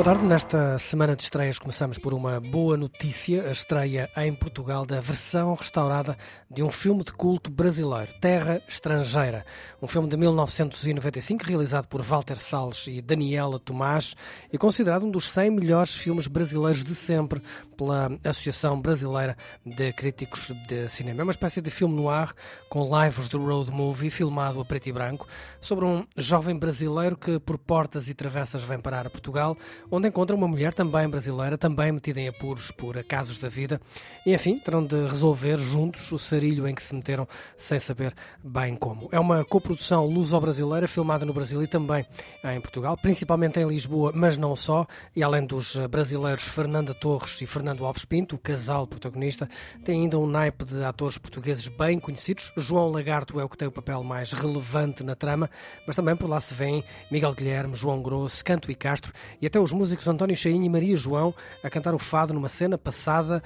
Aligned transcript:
Boa 0.00 0.14
tarde. 0.14 0.26
Nesta 0.26 0.78
semana 0.78 1.14
de 1.14 1.24
estreias 1.24 1.58
começamos 1.58 1.98
por 1.98 2.14
uma 2.14 2.40
boa 2.40 2.74
notícia, 2.74 3.42
a 3.46 3.50
estreia 3.50 4.08
em 4.16 4.32
Portugal 4.34 4.86
da 4.86 4.98
versão 4.98 5.52
restaurada 5.52 6.16
de 6.50 6.62
um 6.62 6.70
filme 6.70 7.04
de 7.04 7.12
culto 7.12 7.50
brasileiro, 7.50 8.10
Terra 8.18 8.62
Estrangeira. 8.66 9.44
Um 9.82 9.86
filme 9.86 10.08
de 10.08 10.16
1995 10.16 11.44
realizado 11.44 11.86
por 11.86 12.00
Walter 12.00 12.38
Salles 12.38 12.86
e 12.86 13.02
Daniela 13.02 13.58
Tomás 13.58 14.16
e 14.50 14.56
considerado 14.56 15.04
um 15.04 15.10
dos 15.10 15.28
100 15.28 15.50
melhores 15.50 15.94
filmes 15.94 16.26
brasileiros 16.26 16.82
de 16.82 16.94
sempre 16.94 17.42
pela 17.76 18.10
Associação 18.24 18.80
Brasileira 18.80 19.36
de 19.66 19.92
Críticos 19.92 20.50
de 20.66 20.88
Cinema. 20.88 21.20
É 21.20 21.24
uma 21.24 21.30
espécie 21.30 21.60
de 21.60 21.70
filme 21.70 21.94
no 21.94 22.08
ar 22.08 22.34
com 22.70 22.88
lives 23.02 23.28
do 23.28 23.38
road 23.38 23.70
movie 23.70 24.08
filmado 24.08 24.62
a 24.62 24.64
preto 24.64 24.88
e 24.88 24.92
branco 24.92 25.28
sobre 25.60 25.84
um 25.84 26.06
jovem 26.16 26.58
brasileiro 26.58 27.18
que 27.18 27.38
por 27.38 27.58
portas 27.58 28.08
e 28.08 28.14
travessas 28.14 28.62
vem 28.62 28.80
parar 28.80 29.06
a 29.06 29.10
Portugal 29.10 29.58
onde 29.90 30.08
encontra 30.08 30.36
uma 30.36 30.46
mulher 30.46 30.72
também 30.72 31.08
brasileira, 31.08 31.58
também 31.58 31.92
metida 31.92 32.20
em 32.20 32.28
apuros 32.28 32.70
por 32.70 32.96
acasos 32.96 33.38
da 33.38 33.48
vida, 33.48 33.80
e 34.24 34.32
enfim, 34.32 34.58
terão 34.58 34.84
de 34.84 35.06
resolver 35.06 35.58
juntos 35.58 36.10
o 36.12 36.18
sarilho 36.18 36.68
em 36.68 36.74
que 36.74 36.82
se 36.82 36.94
meteram 36.94 37.26
sem 37.56 37.78
saber 37.78 38.14
bem 38.42 38.76
como. 38.76 39.08
É 39.10 39.18
uma 39.18 39.44
coprodução 39.44 40.06
luso-brasileira 40.06 40.86
filmada 40.86 41.24
no 41.24 41.32
Brasil 41.32 41.62
e 41.62 41.66
também 41.66 42.04
em 42.44 42.60
Portugal, 42.60 42.96
principalmente 42.96 43.58
em 43.58 43.66
Lisboa, 43.66 44.12
mas 44.14 44.36
não 44.36 44.54
só, 44.54 44.86
e 45.14 45.22
além 45.22 45.44
dos 45.44 45.76
brasileiros 45.88 46.44
Fernanda 46.44 46.94
Torres 46.94 47.40
e 47.40 47.46
Fernando 47.46 47.84
Alves 47.84 48.04
Pinto, 48.04 48.36
o 48.36 48.38
casal 48.38 48.86
protagonista, 48.86 49.48
tem 49.84 50.02
ainda 50.02 50.18
um 50.18 50.26
naipe 50.26 50.64
de 50.64 50.84
atores 50.84 51.18
portugueses 51.18 51.68
bem 51.68 51.98
conhecidos. 51.98 52.52
João 52.56 52.90
Lagarto 52.90 53.40
é 53.40 53.44
o 53.44 53.48
que 53.48 53.56
tem 53.56 53.68
o 53.68 53.72
papel 53.72 54.02
mais 54.02 54.32
relevante 54.32 55.02
na 55.02 55.14
trama, 55.14 55.50
mas 55.86 55.96
também 55.96 56.16
por 56.16 56.28
lá 56.28 56.40
se 56.40 56.54
vêem 56.54 56.84
Miguel 57.10 57.34
Guilherme, 57.34 57.74
João 57.74 58.02
Grosso, 58.02 58.44
Canto 58.44 58.70
e 58.70 58.74
Castro 58.74 59.12
e 59.40 59.46
até 59.46 59.58
os 59.58 59.69
músicos 59.72 60.06
António 60.08 60.36
Chainho 60.36 60.64
e 60.64 60.68
Maria 60.68 60.96
João 60.96 61.34
a 61.62 61.70
cantar 61.70 61.94
o 61.94 61.98
fado 61.98 62.32
numa 62.32 62.48
cena 62.48 62.76
passada, 62.76 63.42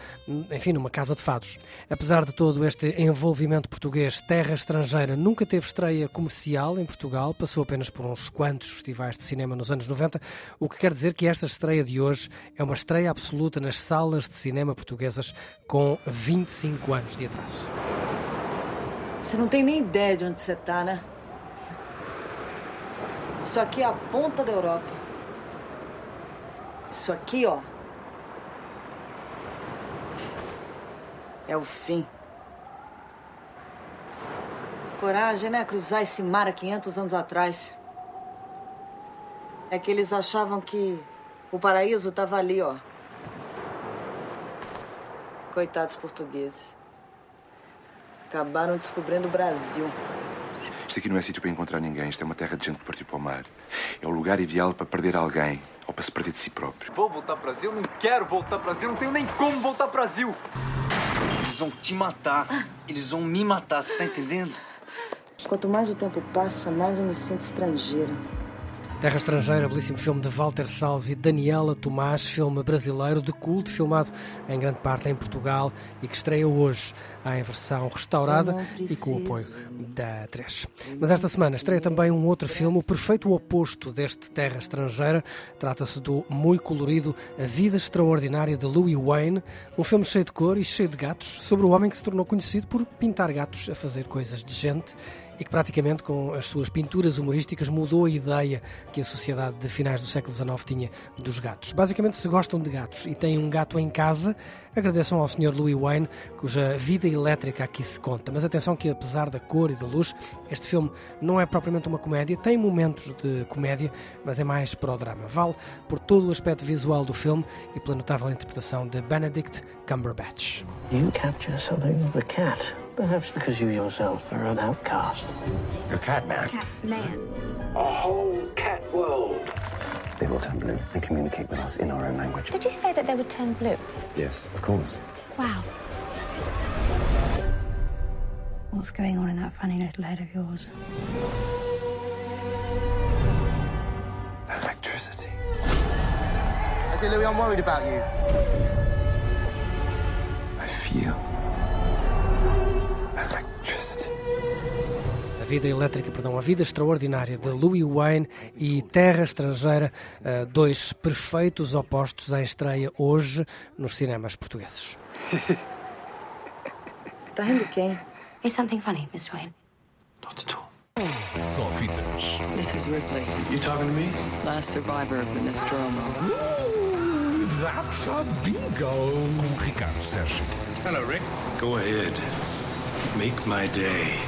enfim, 0.50 0.72
numa 0.72 0.90
casa 0.90 1.14
de 1.14 1.22
fados. 1.22 1.58
Apesar 1.88 2.24
de 2.24 2.32
todo 2.32 2.64
este 2.64 2.94
envolvimento 3.00 3.68
português, 3.68 4.20
Terra 4.20 4.54
Estrangeira 4.54 5.16
nunca 5.16 5.44
teve 5.46 5.66
estreia 5.66 6.08
comercial 6.08 6.78
em 6.78 6.84
Portugal, 6.84 7.34
passou 7.34 7.62
apenas 7.62 7.90
por 7.90 8.06
uns 8.06 8.28
quantos 8.28 8.70
festivais 8.70 9.16
de 9.16 9.24
cinema 9.24 9.56
nos 9.56 9.70
anos 9.70 9.86
90, 9.86 10.20
o 10.58 10.68
que 10.68 10.78
quer 10.78 10.92
dizer 10.92 11.14
que 11.14 11.26
esta 11.26 11.46
estreia 11.46 11.84
de 11.84 12.00
hoje 12.00 12.30
é 12.56 12.62
uma 12.62 12.74
estreia 12.74 13.10
absoluta 13.10 13.60
nas 13.60 13.78
salas 13.78 14.28
de 14.28 14.34
cinema 14.34 14.74
portuguesas 14.74 15.34
com 15.66 15.98
25 16.06 16.92
anos 16.92 17.16
de 17.16 17.26
atraso. 17.26 17.68
Você 19.22 19.36
não 19.36 19.48
tem 19.48 19.62
nem 19.62 19.78
ideia 19.78 20.16
de 20.16 20.24
onde 20.24 20.40
você 20.40 20.54
tá, 20.54 20.84
né? 20.84 21.02
Isso 23.42 23.58
aqui 23.60 23.82
é 23.82 23.86
a 23.86 23.92
ponta 23.92 24.42
da 24.42 24.52
Europa. 24.52 25.03
Isso 26.94 27.12
aqui, 27.12 27.44
ó. 27.44 27.58
É 31.48 31.56
o 31.56 31.62
fim. 31.62 32.06
Coragem, 35.00 35.50
né? 35.50 35.64
Cruzar 35.64 36.02
esse 36.02 36.22
mar 36.22 36.46
há 36.46 36.52
500 36.52 36.96
anos 36.96 37.12
atrás. 37.12 37.74
É 39.72 39.76
que 39.76 39.90
eles 39.90 40.12
achavam 40.12 40.60
que 40.60 41.02
o 41.50 41.58
paraíso 41.58 42.12
tava 42.12 42.36
ali, 42.36 42.62
ó. 42.62 42.76
Coitados 45.52 45.96
portugueses. 45.96 46.76
Acabaram 48.28 48.76
descobrindo 48.76 49.26
o 49.26 49.30
Brasil. 49.32 49.90
Isto 50.88 50.98
aqui 50.98 51.08
não 51.08 51.16
é 51.16 51.22
sítio 51.22 51.40
para 51.40 51.50
encontrar 51.50 51.80
ninguém. 51.80 52.08
Isto 52.08 52.22
é 52.22 52.24
uma 52.24 52.34
terra 52.34 52.56
de 52.56 52.66
gente 52.66 52.78
que 52.78 52.84
partiu 52.84 53.06
para 53.06 53.16
o 53.16 53.20
mar. 53.20 53.42
É 54.00 54.06
o 54.06 54.10
lugar 54.10 54.40
ideal 54.40 54.72
para 54.74 54.86
perder 54.86 55.16
alguém 55.16 55.60
ou 55.86 55.94
para 55.94 56.02
se 56.02 56.10
perder 56.10 56.32
de 56.32 56.38
si 56.38 56.50
próprio. 56.50 56.92
Vou 56.94 57.08
voltar 57.08 57.36
pro 57.36 57.50
Brasil? 57.50 57.72
Não 57.72 57.82
quero 58.00 58.24
voltar 58.26 58.58
pro 58.58 58.66
Brasil. 58.66 58.88
Não 58.88 58.96
tenho 58.96 59.10
nem 59.10 59.26
como 59.26 59.60
voltar 59.60 59.88
pro 59.88 60.00
Brasil. 60.00 60.34
Eles 61.44 61.58
vão 61.58 61.70
te 61.70 61.94
matar. 61.94 62.46
Eles 62.88 63.10
vão 63.10 63.20
me 63.20 63.44
matar. 63.44 63.82
Você 63.82 63.96
tá 63.96 64.04
entendendo? 64.04 64.52
Quanto 65.46 65.68
mais 65.68 65.90
o 65.90 65.94
tempo 65.94 66.22
passa, 66.32 66.70
mais 66.70 66.98
eu 66.98 67.04
me 67.04 67.14
sinto 67.14 67.42
estrangeira. 67.42 68.12
Terra 69.04 69.18
Estrangeira, 69.18 69.68
belíssimo 69.68 69.98
filme 69.98 70.22
de 70.22 70.28
Walter 70.28 70.66
Salles 70.66 71.10
e 71.10 71.14
Daniela 71.14 71.74
Tomás, 71.74 72.24
filme 72.24 72.62
brasileiro 72.62 73.20
de 73.20 73.34
culto, 73.34 73.70
filmado 73.70 74.10
em 74.48 74.58
grande 74.58 74.78
parte 74.78 75.10
em 75.10 75.14
Portugal 75.14 75.70
e 76.02 76.08
que 76.08 76.16
estreia 76.16 76.48
hoje 76.48 76.94
em 77.26 77.42
versão 77.42 77.88
restaurada 77.88 78.66
e 78.78 78.94
com 78.96 79.14
o 79.14 79.18
apoio 79.18 79.46
da 79.70 80.26
3. 80.26 80.66
Mas 80.98 81.10
esta 81.10 81.28
semana 81.28 81.56
estreia 81.56 81.80
também 81.80 82.10
um 82.10 82.26
outro 82.26 82.48
filme, 82.48 82.78
o 82.78 82.82
perfeito 82.82 83.32
oposto 83.32 83.92
deste 83.92 84.30
Terra 84.30 84.58
Estrangeira. 84.58 85.24
Trata-se 85.58 86.00
do 86.00 86.24
muito 86.28 86.62
colorido 86.62 87.14
A 87.38 87.44
Vida 87.44 87.76
Extraordinária 87.76 88.56
de 88.56 88.66
Louis 88.66 88.96
Wayne, 88.96 89.42
um 89.76 89.84
filme 89.84 90.04
cheio 90.04 90.24
de 90.24 90.32
cor 90.32 90.58
e 90.58 90.64
cheio 90.64 90.88
de 90.88 90.96
gatos, 90.96 91.28
sobre 91.42 91.64
o 91.64 91.70
homem 91.70 91.90
que 91.90 91.96
se 91.96 92.02
tornou 92.02 92.24
conhecido 92.24 92.66
por 92.66 92.84
pintar 92.84 93.32
gatos 93.32 93.68
a 93.70 93.74
fazer 93.74 94.04
coisas 94.04 94.44
de 94.44 94.52
gente 94.52 94.94
e 95.38 95.44
que 95.44 95.50
praticamente 95.50 96.02
com 96.02 96.32
as 96.32 96.46
suas 96.46 96.68
pinturas 96.68 97.18
humorísticas 97.18 97.68
mudou 97.68 98.04
a 98.04 98.10
ideia 98.10 98.62
que 98.92 99.00
a 99.00 99.04
sociedade 99.04 99.56
de 99.58 99.68
finais 99.68 100.00
do 100.00 100.06
século 100.06 100.32
XIX 100.32 100.64
tinha 100.64 100.90
dos 101.16 101.38
gatos. 101.38 101.72
Basicamente, 101.72 102.16
se 102.16 102.28
gostam 102.28 102.60
de 102.60 102.70
gatos 102.70 103.06
e 103.06 103.14
têm 103.14 103.38
um 103.38 103.50
gato 103.50 103.78
em 103.78 103.88
casa, 103.88 104.36
agradeçam 104.74 105.20
ao 105.20 105.28
Sr. 105.28 105.52
Louis 105.54 105.76
Wayne, 105.76 106.08
cuja 106.36 106.76
vida 106.76 107.08
elétrica 107.14 107.64
aqui 107.64 107.82
se 107.82 107.98
conta. 107.98 108.30
Mas 108.32 108.44
atenção 108.44 108.76
que 108.76 108.90
apesar 108.90 109.30
da 109.30 109.40
cor 109.40 109.70
e 109.70 109.74
da 109.74 109.86
luz, 109.86 110.14
este 110.50 110.68
filme 110.68 110.90
não 111.20 111.40
é 111.40 111.46
propriamente 111.46 111.88
uma 111.88 111.98
comédia, 111.98 112.36
tem 112.36 112.56
momentos 112.56 113.14
de 113.22 113.44
comédia, 113.48 113.90
mas 114.24 114.38
é 114.38 114.44
mais 114.44 114.74
para 114.74 114.92
o 114.92 114.96
drama. 114.96 115.26
Vale 115.26 115.54
por 115.88 115.98
todo 115.98 116.28
o 116.28 116.30
aspecto 116.30 116.64
visual 116.64 117.04
do 117.04 117.14
filme 117.14 117.44
e 117.74 117.80
pela 117.80 117.96
notável 117.96 118.30
interpretação 118.30 118.86
de 118.86 119.00
Benedict 119.02 119.62
Cumberbatch. 119.86 120.64
You 120.90 121.10
capture 121.12 121.58
something 121.58 121.94
of 122.04 122.12
the 122.12 122.22
cat. 122.22 122.74
Perhaps 122.96 123.32
because 123.32 123.60
you 123.60 123.70
yourself 123.70 124.32
are 124.32 124.46
an 124.46 124.58
outcast. 124.58 125.24
You're 125.88 125.98
cat 125.98 126.26
man. 126.28 126.48
Cat 126.48 126.66
man. 126.84 127.18
A 127.74 127.82
whole 127.82 128.46
cat 128.54 128.80
world. 128.92 129.40
They 130.20 130.28
will 130.28 130.38
turn 130.38 130.60
blue 130.60 130.78
and 130.94 131.02
communicate 131.02 131.50
with 131.50 131.58
us 131.58 131.76
in 131.76 131.90
our 131.90 132.06
own 132.06 132.16
language. 132.16 132.50
Did 132.50 132.64
you 132.64 132.70
say 132.70 132.92
that 132.92 133.06
they 133.06 133.16
would 133.16 133.28
turn 133.28 133.54
blue? 133.54 133.76
Yes, 134.16 134.48
of 134.54 134.62
course. 134.62 134.96
Wow. 135.36 135.64
What's 138.74 138.90
going 138.90 139.16
on 139.18 139.30
in 139.30 139.36
that 139.36 139.52
funny 139.52 139.78
little 139.78 140.02
head 140.02 140.20
of 140.20 140.34
yours? 140.34 140.68
Electricity. 144.48 145.30
Okay, 146.96 147.08
Louis, 147.08 147.24
I'm 147.24 147.38
worried 147.38 147.60
about 147.60 147.84
you. 147.86 148.02
I 150.58 150.66
feel 150.66 151.14
electricity. 153.16 154.10
A 155.40 155.44
Vida 155.44 155.68
Elétrica, 155.68 156.10
perdão, 156.10 156.36
A 156.36 156.40
Vida 156.40 156.62
Extraordinária 156.62 157.38
de 157.38 157.50
Louis 157.50 157.84
Wayne 157.84 158.28
e 158.56 158.82
Terra 158.82 159.22
Estrangeira, 159.22 159.92
eh, 160.24 160.44
dois 160.46 160.92
perfeitos 160.92 161.76
opostos 161.76 162.32
em 162.32 162.42
estreia 162.42 162.90
hoje 162.98 163.46
nos 163.78 163.94
cinemas 163.94 164.34
portugueses. 164.34 164.98
Tá 167.34 167.42
rindo 167.42 167.64
quem? 167.64 167.98
Is 168.44 168.54
something 168.54 168.78
funny, 168.80 169.08
Miss 169.12 169.32
Wayne? 169.32 169.54
Not 170.22 170.44
at 170.44 170.54
all. 170.54 170.70
Só 171.32 171.70
fitas. 171.72 172.38
This 172.54 172.74
is 172.74 172.86
Ripley, 172.88 173.24
You 173.50 173.58
talking 173.58 173.86
to 173.86 173.92
me? 173.92 174.12
last 174.44 174.68
survivor 174.70 175.16
of 175.16 175.34
the 175.34 175.40
Nostromo. 175.40 176.02
That's 177.62 178.06
a 178.06 178.24
bingo. 178.44 179.12
Com 179.12 179.66
Ricardo 179.66 180.00
Sérgio. 180.00 180.44
Hello, 180.82 181.02
Rick. 181.04 181.22
Go 181.58 181.78
ahead. 181.78 182.12
Make 183.16 183.46
my 183.46 183.66
day. 183.68 184.20